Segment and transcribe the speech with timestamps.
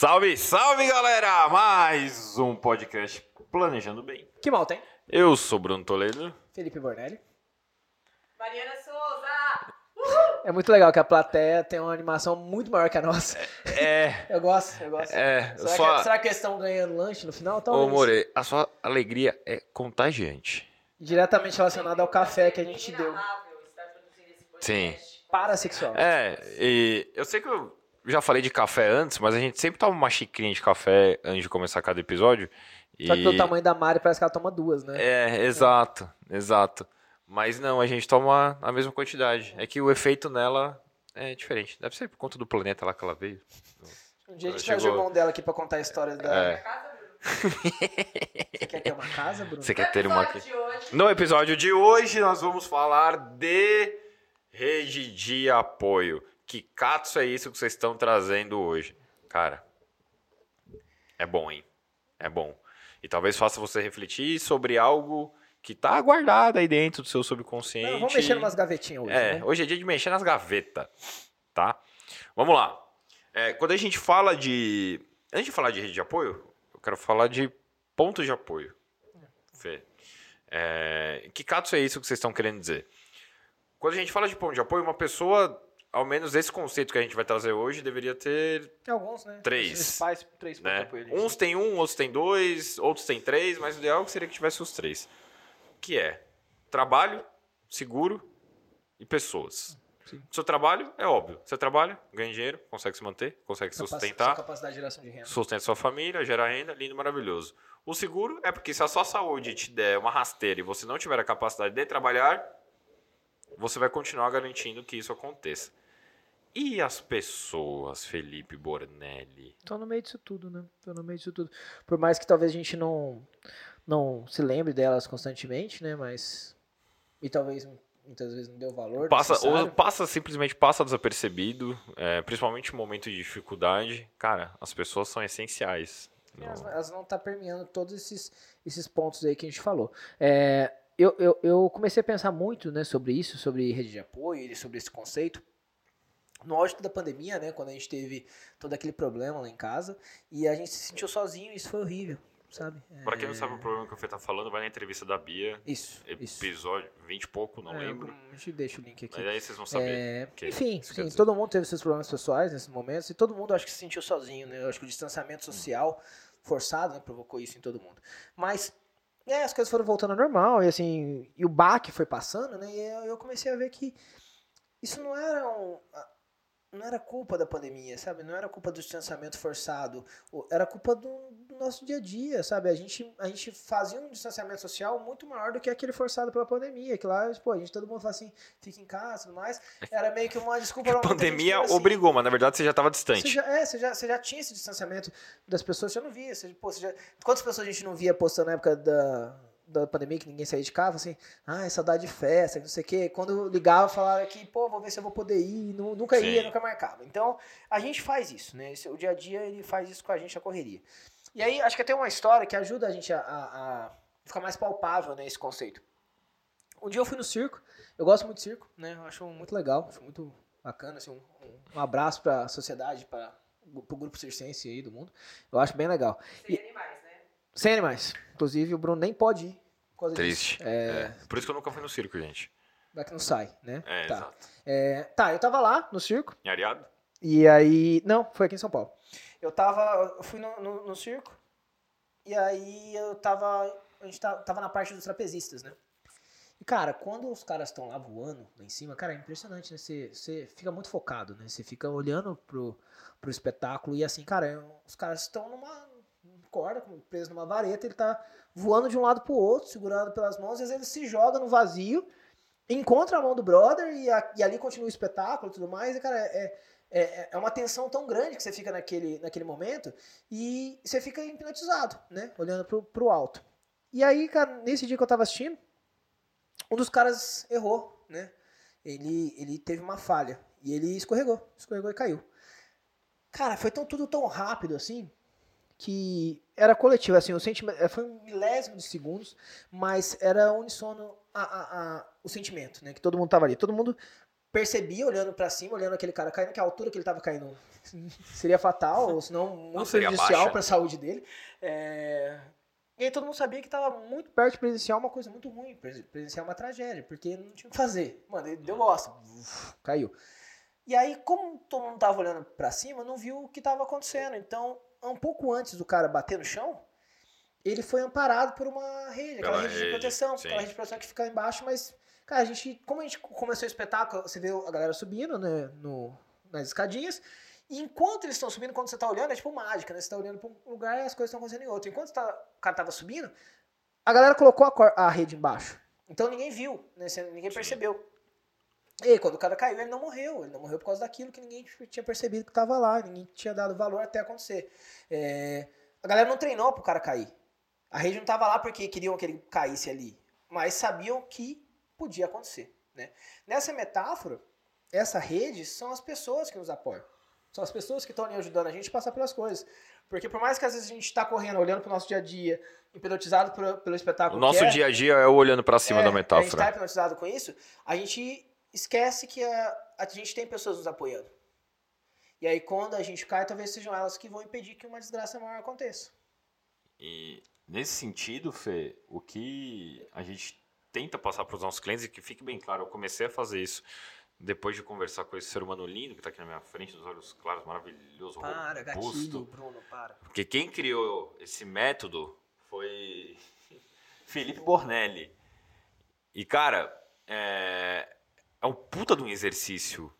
[0.00, 1.46] Salve, salve galera!
[1.50, 4.26] Mais um podcast Planejando Bem.
[4.40, 4.80] Que mal tem?
[5.06, 6.34] Eu sou Bruno Toledo.
[6.54, 7.20] Felipe Bornelli.
[8.38, 9.74] Mariana Souza!
[10.46, 13.38] É muito legal que a plateia tem uma animação muito maior que a nossa.
[13.78, 15.12] É, Eu gosto, eu gosto.
[15.12, 15.96] é, Será, sua...
[15.96, 17.58] que, será que eles estão ganhando lanche no final?
[17.58, 17.90] Ô, Talvez.
[17.90, 20.66] More, a sua alegria é contagiante.
[20.98, 23.14] Diretamente relacionado ao café que a gente deu.
[24.62, 24.96] Sim.
[25.30, 25.92] Parasexual.
[25.94, 29.78] É, e eu sei que eu já falei de café antes, mas a gente sempre
[29.78, 32.48] toma uma xicrinha de café antes de começar cada episódio.
[32.98, 33.06] E...
[33.06, 34.96] Só que pelo tamanho da Mari parece que ela toma duas, né?
[35.02, 36.86] É, exato, exato.
[37.26, 39.54] Mas não, a gente toma a mesma quantidade.
[39.56, 40.82] É que o efeito nela
[41.14, 41.78] é diferente.
[41.80, 43.40] Deve ser por conta do planeta lá que ela veio.
[44.28, 46.34] Um dia a gente Chegou- traz o irmão dela aqui pra contar a história da.
[46.34, 46.56] É.
[46.56, 46.84] Casa,
[48.24, 48.52] Bruno?
[48.52, 49.62] Você quer ter uma casa, Bruno?
[49.62, 50.52] Você quer ter uma hoje,
[50.92, 53.92] No episódio de hoje, nós vamos falar de
[54.52, 56.22] rede de apoio.
[56.50, 58.96] Que catso é isso que vocês estão trazendo hoje?
[59.28, 59.64] Cara,
[61.16, 61.64] é bom, hein?
[62.18, 62.60] É bom.
[63.00, 67.92] E talvez faça você refletir sobre algo que tá guardado aí dentro do seu subconsciente.
[67.92, 69.12] Não, vamos mexer umas gavetinhas hoje.
[69.12, 69.44] É, né?
[69.44, 70.88] hoje é dia de mexer nas gavetas,
[71.54, 71.80] tá?
[72.34, 72.76] Vamos lá.
[73.32, 75.00] É, quando a gente fala de...
[75.32, 77.48] Antes de falar de rede de apoio, eu quero falar de
[77.94, 78.74] pontos de apoio.
[79.54, 79.84] Fê.
[80.50, 82.88] É, que caso é isso que vocês estão querendo dizer?
[83.78, 86.98] Quando a gente fala de ponto de apoio, uma pessoa, ao menos esse conceito que
[86.98, 89.40] a gente vai trazer hoje, deveria ter, Tem alguns, né?
[89.42, 90.00] Três.
[90.00, 90.88] Os três né?
[90.92, 91.12] ali.
[91.12, 94.62] Uns tem um, outros tem dois, outros tem três, mas o ideal seria que tivesse
[94.62, 95.08] os três.
[95.80, 96.24] Que é
[96.70, 97.24] trabalho,
[97.68, 98.22] seguro
[98.98, 99.76] e pessoas.
[100.06, 100.22] Sim.
[100.30, 101.40] Seu trabalho é óbvio.
[101.44, 105.04] Você trabalha, ganha dinheiro, consegue se manter, consegue se Capac- sustentar, sua capacidade de geração
[105.04, 105.24] de renda.
[105.26, 107.54] sustenta sua família, gera renda, lindo, maravilhoso.
[107.86, 110.98] O seguro é porque se a sua saúde te der uma rasteira e você não
[110.98, 112.44] tiver a capacidade de trabalhar,
[113.56, 115.70] você vai continuar garantindo que isso aconteça.
[116.54, 119.54] E as pessoas, Felipe Bornelli?
[119.64, 120.64] Tô no meio disso tudo, né?
[120.84, 121.50] Tô no meio disso tudo.
[121.86, 123.26] Por mais que talvez a gente não,
[123.86, 125.94] não se lembre delas constantemente, né?
[125.94, 126.56] Mas.
[127.22, 127.68] E talvez
[128.04, 129.08] muitas vezes não dê o valor.
[129.08, 129.34] Passa,
[129.76, 134.08] passa simplesmente passa desapercebido, é, principalmente em momentos de dificuldade.
[134.18, 136.10] Cara, as pessoas são essenciais.
[136.36, 138.32] No- Elas, elas não estão permeando todos esses,
[138.66, 139.92] esses pontos aí que a gente falou.
[140.18, 144.50] É, eu, eu, eu comecei a pensar muito né, sobre isso, sobre rede de apoio
[144.50, 145.40] e sobre esse conceito.
[146.44, 148.26] No auge da pandemia, né, quando a gente teve
[148.58, 149.96] todo aquele problema lá em casa,
[150.30, 152.16] e a gente se sentiu sozinho, isso foi horrível,
[152.50, 152.82] sabe?
[153.04, 155.04] Pra quem não É, sabe o problema que o Fê tá falando, vai na entrevista
[155.04, 156.42] da Bia, Isso, isso.
[156.44, 158.14] episódio 20 e pouco, não É, lembro.
[158.30, 159.18] A gente deixa o link aqui.
[159.18, 159.90] Mas aí vocês vão saber.
[159.98, 163.14] É, que- enfim, isso quer sim, todo mundo teve seus problemas pessoais nesses momentos e
[163.14, 164.62] todo mundo acho que se sentiu sozinho, né?
[164.62, 166.02] Eu acho que o distanciamento social
[166.42, 168.00] forçado né, provocou isso em todo mundo.
[168.34, 168.72] Mas
[169.26, 172.66] é, as coisas foram voltando ao normal e assim, e o baque foi passando, né?
[172.70, 173.94] E eu, comecei a ver que
[174.82, 175.78] isso não era um,
[176.72, 178.22] não era culpa da pandemia, sabe?
[178.22, 180.04] Não era culpa do distanciamento forçado,
[180.50, 182.68] era culpa do, do nosso dia a dia, sabe?
[182.68, 186.46] A gente, a gente fazia um distanciamento social muito maior do que aquele forçado pela
[186.46, 189.34] pandemia, que lá, pô, a gente todo mundo fala assim, fica em casa e tudo
[189.34, 189.60] mais.
[189.90, 192.64] Era meio que uma desculpa A muita gente pandemia assim, obrigou, mas na verdade você
[192.64, 193.28] já tava Você distante.
[193.28, 195.10] já, é, você já, você já tinha esse distanciamento
[195.48, 196.34] das pessoas, você já não via.
[196.34, 196.94] Você, pô, você já-
[197.24, 199.34] quantas pessoas a gente não via postando na época da,
[199.70, 201.16] da pandemia que ninguém saía de casa, assim,
[201.46, 203.08] ai, saudade de festa, não sei o quê.
[203.08, 206.40] Quando ligava, falava que, pô, vou ver se eu vou poder ir, nu- nunca ia,
[206.40, 206.46] Sim.
[206.46, 207.04] nunca marcava.
[207.04, 207.38] Então,
[207.70, 208.72] a gente faz isso, né?
[208.72, 210.80] Esse- o dia a dia, ele faz isso com a gente, a correria.
[211.34, 213.90] E aí, acho que tem uma história que ajuda a gente a, a- a
[214.24, 215.80] ficar mais palpável, né, esse conceito.
[216.82, 217.60] Um dia eu fui no circo,
[217.98, 218.94] eu gosto muito de circo, né?
[218.94, 220.32] Eu acho muito legal, acho muito
[220.64, 223.32] bacana, assim, um, um- um abraço pra sociedade, para
[223.72, 225.12] o grupo circense aí do mundo.
[225.52, 226.18] Eu acho bem legal.
[226.46, 227.09] sem animais, né?
[227.54, 228.14] Sem animais.
[228.34, 229.60] Inclusive, o Bruno nem pode ir.
[230.14, 230.58] Triste.
[230.62, 231.26] É, É.
[231.26, 232.50] Por isso que eu nunca fui no circo, gente.
[232.94, 233.82] Vai que não sai, né?
[233.86, 234.14] É, tá.
[234.14, 234.48] exato.
[234.66, 236.84] É, tá, eu tava lá no circo, Em Ariado?
[237.20, 238.02] e aí.
[238.04, 238.90] Não, foi aqui em São Paulo.
[239.40, 240.14] Eu tava.
[240.16, 241.36] Eu fui no, no, no circo,
[242.24, 243.72] e aí eu tava.
[244.00, 245.72] A gente tava, tava na parte dos trapezistas, né?
[246.60, 249.78] E, cara, quando os caras estão lá voando lá em cima, cara, é impressionante, né?
[249.78, 251.48] Você, fica muito focado, né?
[251.48, 252.78] Você fica olhando pro,
[253.18, 255.89] pro espetáculo e assim, cara, os caras estão numa
[256.50, 258.22] corda, preso numa vareta, ele tá
[258.54, 261.48] voando de um lado pro outro, segurado pelas mãos, às vezes ele se joga no
[261.48, 262.06] vazio,
[262.68, 265.96] encontra a mão do brother e, a- e ali continua o espetáculo e tudo mais,
[265.96, 266.58] e, cara, é,
[266.90, 269.92] é, é uma tensão tão grande que você fica naquele, naquele momento
[270.30, 272.32] e você fica hipnotizado, né?
[272.38, 273.44] Olhando pro, pro alto.
[273.92, 275.56] E aí, cara, nesse dia que eu tava assistindo,
[276.70, 278.30] um dos caras errou, né?
[278.84, 282.22] Ele, ele teve uma falha e ele escorregou, escorregou e caiu.
[283.30, 285.10] Cara, foi tão, tudo tão rápido assim
[285.82, 289.34] que era coletivo, assim, o sentimento, foi um milésimo de segundos,
[289.70, 292.92] mas era unissono a, a, a- o sentimento, né?
[292.92, 293.56] Que todo mundo tava ali.
[293.56, 293.96] Todo mundo
[294.52, 297.56] percebi olhando pra cima, olhando aquele cara caindo, que a altura que ele tava caindo
[298.34, 300.52] seria fatal, ou senão muito seria prejudicial baixa.
[300.52, 301.24] pra saúde dele.
[301.62, 302.38] É,
[302.98, 305.74] E aí todo mundo sabia que tava muito perto de presenciar uma coisa muito ruim,
[305.76, 308.22] presen- presenciar uma tragédia, porque não tinha o que fazer.
[308.28, 309.10] Mano, ele deu bosta,
[309.82, 310.12] caiu.
[310.86, 314.34] E aí, como todo mundo tava olhando pra cima, não viu o que tava acontecendo.
[314.36, 316.80] Então, um pouco antes do cara bater no chão,
[317.64, 320.46] ele foi amparado por uma rede, aquela Pela rede, de rede, proteção, sim.
[320.48, 321.94] aquela rede de proteção que fica embaixo, mas,
[322.26, 325.70] cara, a gente, como a gente começou o espetáculo, você vê a galera subindo, né,
[325.76, 326.16] no,
[326.50, 327.20] nas escadinhas,
[327.68, 330.00] e enquanto eles estão subindo, quando você tá olhando, é tipo mágica, né?
[330.00, 331.88] Você tá olhando pra um lugar e as coisas estão acontecendo em outro.
[331.88, 333.30] Enquanto tá- o cara tava subindo,
[334.04, 335.78] a galera colocou a, cor- a rede embaixo.
[336.08, 337.06] Então ninguém viu, né?
[337.32, 337.54] Ninguém Sim.
[337.54, 338.09] percebeu.
[339.04, 340.42] E quando o cara caiu, ele não morreu.
[340.44, 343.00] Ele não morreu por causa daquilo que ninguém tinha percebido que estava lá.
[343.00, 344.70] Ninguém tinha dado valor até acontecer.
[345.10, 345.68] É,
[346.02, 347.28] A galera não treinou pro cara cair.
[347.90, 350.18] A rede não tava lá porque queriam que ele caísse ali.
[350.48, 351.66] Mas sabiam que
[351.96, 352.74] podia acontecer.
[352.94, 353.10] Né?
[353.46, 354.40] Nessa metáfora,
[354.92, 357.04] essa rede são as pessoas que nos apoiam.
[357.52, 359.66] São as pessoas que estão ali ajudando a gente a passar pelas coisas.
[360.08, 362.20] Porque por mais que às vezes a gente está correndo, olhando pro nosso dia a
[362.20, 362.60] dia,
[362.94, 365.78] hipnotizado por- pelo O espetáculo nosso que é, dia a dia é o olhando pra
[365.78, 366.62] cima é, da A gente metáfora.
[366.64, 367.54] tá hipnotizado com isso,
[367.84, 371.30] a gente esquece que a, a gente tem pessoas nos apoiando.
[372.40, 375.38] E aí, quando a gente cai, talvez sejam elas que vão impedir que uma desgraça
[375.38, 376.10] maior aconteça.
[376.98, 380.58] E nesse sentido, Fê, o que a gente
[380.90, 383.62] tenta passar para os nossos clientes, e que fique bem claro, eu comecei a fazer
[383.62, 383.82] isso
[384.38, 387.04] depois de conversar com esse ser humano lindo que está aqui na minha frente, dos
[387.04, 389.44] olhos claros, maravilhoso, robusto.
[389.44, 390.14] Bruno, para.
[390.14, 392.38] Porque quem criou esse método
[392.70, 393.36] foi
[394.24, 395.30] Felipe Bornelli.
[396.34, 396.90] E, cara,
[397.26, 398.16] é,
[398.62, 400.12] é um puta de um exercício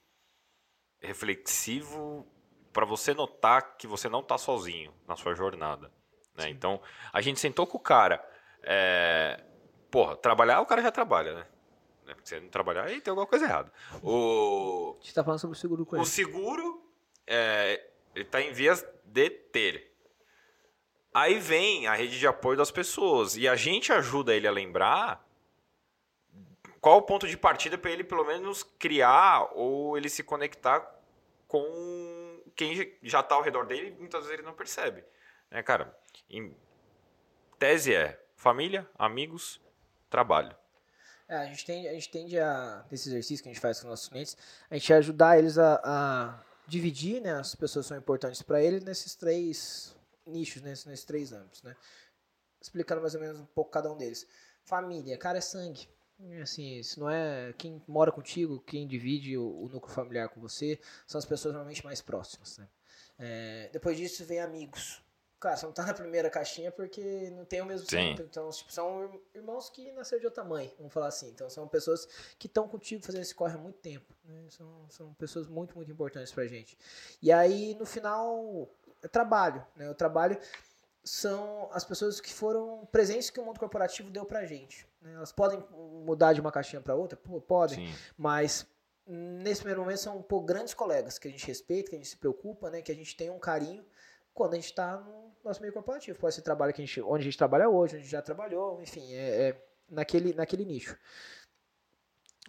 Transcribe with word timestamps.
reflexivo 1.00 2.26
para 2.72 2.86
você 2.86 3.12
notar 3.12 3.76
que 3.76 3.86
você 3.86 4.08
não 4.08 4.22
tá 4.22 4.38
sozinho 4.38 4.94
na 5.06 5.16
sua 5.16 5.34
jornada. 5.34 5.92
Né? 6.34 6.48
Então, 6.50 6.80
a 7.12 7.20
gente 7.20 7.40
sentou 7.40 7.66
com 7.66 7.78
o 7.78 7.80
cara. 7.80 8.24
É, 8.62 9.42
porra, 9.90 10.16
trabalhar 10.16 10.60
o 10.60 10.66
cara 10.66 10.82
já 10.82 10.92
trabalha, 10.92 11.34
né? 11.34 11.46
Né? 12.04 12.14
Porque 12.14 12.28
se 12.28 12.34
ele 12.34 12.44
não 12.44 12.50
trabalhar, 12.50 12.84
aí 12.84 13.00
tem 13.00 13.10
alguma 13.10 13.26
coisa 13.26 13.44
errada. 13.44 13.72
O, 14.02 14.96
A 15.00 15.02
gente 15.04 15.14
tá 15.14 15.24
falando 15.24 15.40
sobre 15.40 15.56
o 15.56 15.60
seguro 15.60 15.86
com 15.86 15.96
o 15.96 15.98
ele. 16.00 16.06
seguro 16.06 16.84
é, 17.26 17.88
ele 18.14 18.24
está 18.24 18.40
em 18.40 18.52
vias 18.52 18.84
de 19.04 19.30
ter. 19.30 19.90
Aí 21.12 21.38
vem 21.40 21.88
a 21.88 21.94
rede 21.94 22.18
de 22.18 22.26
apoio 22.26 22.56
das 22.56 22.70
pessoas 22.70 23.36
e 23.36 23.48
a 23.48 23.56
gente 23.56 23.92
ajuda 23.92 24.34
ele 24.34 24.46
a 24.46 24.52
lembrar 24.52 25.28
qual 26.80 26.98
o 26.98 27.02
ponto 27.02 27.28
de 27.28 27.36
partida 27.36 27.76
para 27.76 27.90
ele 27.90 28.04
pelo 28.04 28.24
menos 28.24 28.62
criar 28.62 29.50
ou 29.54 29.96
ele 29.96 30.08
se 30.08 30.22
conectar 30.22 30.80
com 31.46 32.42
quem 32.56 32.74
já 33.02 33.20
está 33.20 33.34
ao 33.34 33.42
redor 33.42 33.66
dele 33.66 33.96
muitas 33.98 34.20
vezes 34.20 34.38
ele 34.38 34.46
não 34.46 34.54
percebe. 34.54 35.04
Né, 35.50 35.62
cara? 35.62 35.96
Em 36.28 36.56
tese 37.58 37.94
é 37.94 38.22
família, 38.36 38.88
amigos, 38.98 39.60
trabalho. 40.08 40.56
É, 41.28 41.36
a 41.36 41.46
gente 41.46 41.64
tende, 41.64 41.88
a 41.88 41.92
gente 41.92 42.10
tende 42.10 42.38
a, 42.38 42.84
nesse 42.90 43.08
exercício 43.08 43.42
que 43.42 43.48
a 43.48 43.52
gente 43.52 43.60
faz 43.60 43.78
com 43.78 43.86
os 43.86 43.90
nossos 43.90 44.08
clientes, 44.08 44.36
a 44.68 44.74
gente 44.74 44.92
ajudar 44.92 45.38
eles 45.38 45.58
a, 45.58 45.80
a 45.84 46.44
dividir, 46.66 47.20
né, 47.20 47.34
as 47.34 47.54
pessoas 47.54 47.86
que 47.86 47.88
são 47.90 47.98
importantes 47.98 48.42
para 48.42 48.62
eles 48.62 48.82
nesses 48.82 49.14
três 49.14 49.96
nichos, 50.26 50.62
nesses, 50.62 50.86
nesses 50.86 51.04
três 51.04 51.32
âmbitos, 51.32 51.62
né? 51.62 51.76
Explicando 52.60 53.00
mais 53.00 53.14
ou 53.14 53.20
menos 53.20 53.40
um 53.40 53.46
pouco 53.46 53.70
cada 53.70 53.92
um 53.92 53.96
deles. 53.96 54.26
Família, 54.64 55.16
cara, 55.16 55.38
é 55.38 55.40
sangue. 55.40 55.88
E, 56.22 56.40
Assim, 56.42 56.76
isso 56.78 57.00
não 57.00 57.08
é 57.10 57.52
quem 57.56 57.82
mora 57.88 58.12
contigo, 58.12 58.60
quem 58.66 58.86
divide 58.86 59.36
o, 59.36 59.64
o 59.64 59.68
núcleo 59.68 59.92
familiar 59.94 60.28
com 60.28 60.40
você, 60.40 60.78
são 61.06 61.18
as 61.18 61.24
pessoas 61.24 61.54
normalmente 61.54 61.84
mais 61.84 62.00
próximas, 62.00 62.58
né? 62.58 62.68
É, 63.18 63.68
depois 63.72 63.96
disso 63.96 64.24
vem 64.24 64.40
amigos. 64.40 65.02
Cara, 65.38 65.56
você 65.56 65.64
não 65.64 65.72
tá 65.72 65.86
na 65.86 65.94
primeira 65.94 66.28
caixinha 66.28 66.70
porque 66.70 67.30
não 67.30 67.46
tem 67.46 67.62
o 67.62 67.64
mesmo 67.66 67.86
sangue. 67.88 68.22
Então, 68.28 68.50
tipo, 68.50 68.70
são 68.70 69.04
ir- 69.06 69.20
irmãos 69.36 69.70
que 69.70 69.90
nasceram 69.92 70.20
de 70.20 70.26
outra 70.26 70.44
mãe, 70.44 70.74
vamos 70.76 70.92
falar 70.92 71.06
assim. 71.08 71.30
Então, 71.30 71.48
são 71.48 71.66
pessoas 71.66 72.06
que 72.38 72.46
estão 72.46 72.68
contigo 72.68 73.02
fazendo 73.02 73.22
esse 73.22 73.34
corre 73.34 73.54
há 73.54 73.58
muito 73.58 73.78
tempo. 73.78 74.14
né? 74.24 74.44
São, 74.50 74.86
são 74.90 75.14
pessoas 75.14 75.46
muito, 75.46 75.74
muito 75.74 75.90
importantes 75.90 76.30
pra 76.30 76.46
gente. 76.46 76.76
E 77.22 77.32
aí, 77.32 77.74
no 77.76 77.86
final, 77.86 78.68
é 79.02 79.08
trabalho. 79.08 79.64
Né? 79.76 79.88
O 79.88 79.94
trabalho 79.94 80.38
são 81.02 81.70
as 81.72 81.84
pessoas 81.84 82.20
que 82.20 82.32
foram 82.32 82.86
presentes 82.92 83.30
que 83.30 83.40
o 83.40 83.44
mundo 83.44 83.58
corporativo 83.58 84.10
deu 84.10 84.26
pra 84.26 84.44
gente. 84.44 84.86
Né? 85.00 85.14
Elas 85.14 85.32
podem 85.32 85.62
mudar 86.04 86.32
de 86.32 86.40
uma 86.40 86.52
caixinha 86.52 86.80
pra 86.80 86.94
outra? 86.94 87.16
Pô, 87.16 87.40
podem. 87.40 87.86
Sim. 87.86 87.94
Mas 88.16 88.66
nesse 89.06 89.60
primeiro 89.60 89.80
momento 89.80 89.98
são 89.98 90.22
pô, 90.22 90.40
grandes 90.40 90.74
colegas 90.74 91.18
que 91.18 91.26
a 91.26 91.30
gente 91.30 91.46
respeita, 91.46 91.90
que 91.90 91.96
a 91.96 91.98
gente 91.98 92.08
se 92.08 92.16
preocupa, 92.16 92.70
né? 92.70 92.82
Que 92.82 92.92
a 92.92 92.94
gente 92.94 93.16
tem 93.16 93.30
um 93.30 93.38
carinho 93.38 93.84
quando 94.32 94.52
a 94.52 94.56
gente 94.56 94.66
está 94.66 94.98
no 94.98 95.32
nosso 95.44 95.60
meio 95.60 95.72
corporativo. 95.72 96.18
Pode 96.18 96.34
ser 96.34 96.42
trabalho 96.42 96.72
que 96.72 96.82
a 96.82 96.84
gente, 96.84 97.00
onde 97.00 97.22
a 97.22 97.24
gente 97.24 97.38
trabalha 97.38 97.68
hoje, 97.68 97.94
onde 97.94 98.02
a 98.02 98.04
gente 98.04 98.12
já 98.12 98.22
trabalhou, 98.22 98.80
enfim, 98.82 99.12
é, 99.12 99.48
é 99.48 99.64
naquele, 99.88 100.32
naquele 100.34 100.64
nicho. 100.64 100.96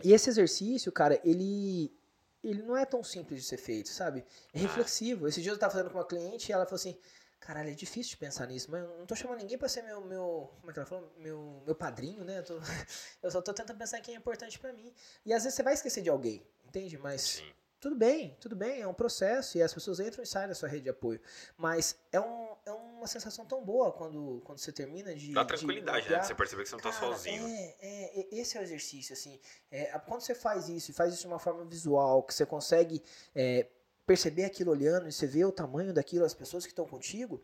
E 0.04 0.14
esse 0.14 0.30
exercício, 0.30 0.92
cara, 0.92 1.20
ele, 1.24 1.94
ele 2.44 2.62
não 2.64 2.78
é 2.78 2.86
tão 2.86 3.04
simples 3.04 3.42
de 3.42 3.48
ser 3.48 3.58
feito, 3.58 3.90
sabe? 3.90 4.24
É 4.54 4.60
reflexivo. 4.60 5.28
Esse 5.28 5.42
dia 5.42 5.52
eu 5.52 5.56
estava 5.56 5.74
fazendo 5.74 5.92
com 5.92 5.98
uma 5.98 6.06
cliente 6.06 6.50
e 6.50 6.54
ela 6.54 6.66
falou 6.66 6.76
assim, 6.76 6.98
caralho, 7.42 7.70
é 7.70 7.74
difícil 7.74 8.12
de 8.12 8.18
pensar 8.18 8.46
nisso, 8.48 8.70
mas 8.72 8.82
eu 8.84 8.98
não 9.00 9.06
tô 9.06 9.16
chamando 9.16 9.40
ninguém 9.40 9.58
para 9.58 9.68
ser 9.68 9.82
meu, 9.82 10.00
meu, 10.06 10.50
como 10.60 10.70
é 10.70 10.74
que 10.74 10.80
ela 10.80 10.86
falou? 10.88 11.12
Meu, 11.18 11.62
meu 11.66 11.76
padrinho, 11.76 12.24
né? 12.24 12.38
Eu, 12.40 12.44
tô- 12.46 12.60
eu 13.22 13.32
só 13.32 13.42
tô 13.42 13.52
tentando 13.54 13.78
pensar 13.78 13.98
em 13.98 14.02
quem 14.02 14.16
é 14.16 14.18
importante 14.18 14.58
para 14.60 14.72
mim. 14.72 14.94
E 15.26 15.34
às 15.34 15.44
vezes 15.44 15.56
você 15.56 15.64
vai 15.64 15.74
esquecer 15.74 16.02
de 16.02 16.10
alguém, 16.10 16.46
entende? 16.66 16.98
Mas 17.00 17.22
Sim. 17.22 17.52
tudo 17.80 17.96
bem, 17.96 18.38
tudo 18.40 18.56
bem, 18.56 18.82
é 18.82 18.88
um 18.88 18.94
processo 18.94 19.58
e 19.58 19.62
as 19.64 19.74
pessoas 19.74 20.00
entram 20.00 20.24
e 20.24 20.28
saem 20.28 20.48
da 20.48 20.56
sua 20.56 20.70
rede 20.70 20.84
de 20.84 20.90
apoio. 20.92 21.20
Mas 21.58 21.98
é, 22.12 22.20
um, 22.22 22.56
é 22.64 22.72
uma 22.72 23.08
sensação 23.08 23.44
tão 23.44 23.66
boa 23.66 23.92
quando, 23.92 24.42
quando 24.46 24.60
você 24.60 24.72
termina 24.72 25.14
de. 25.16 25.34
Dá 25.34 25.42
de 25.42 25.48
tranquilidade, 25.50 26.10
né? 26.10 26.20
De 26.20 26.28
você 26.28 26.36
perceber 26.36 26.64
que 26.64 26.70
você 26.70 26.76
não 26.76 26.84
tá 26.84 26.92
Cara, 26.92 27.08
sozinho. 27.08 27.48
É, 27.48 27.76
é, 27.82 28.28
esse 28.36 28.56
é 28.56 28.62
o 28.62 28.64
exercício, 28.64 29.14
assim. 29.14 29.40
É, 29.72 29.86
quando 30.00 30.22
você 30.22 30.36
faz 30.36 30.70
isso 30.70 30.92
e 30.92 30.94
faz 30.94 31.12
isso 31.12 31.24
de 31.24 31.28
uma 31.28 31.40
forma 31.40 31.66
visual, 31.66 32.22
que 32.22 32.36
você 32.36 32.46
consegue 32.46 33.02
é, 33.34 33.66
perceber 34.12 34.44
aquilo 34.44 34.72
olhando 34.72 35.08
e 35.08 35.12
você 35.12 35.26
vê 35.26 35.46
o 35.46 35.52
tamanho 35.54 35.94
daquilo, 35.94 36.26
as 36.26 36.34
pessoas 36.34 36.66
que 36.66 36.72
estão 36.72 36.86
contigo, 36.86 37.42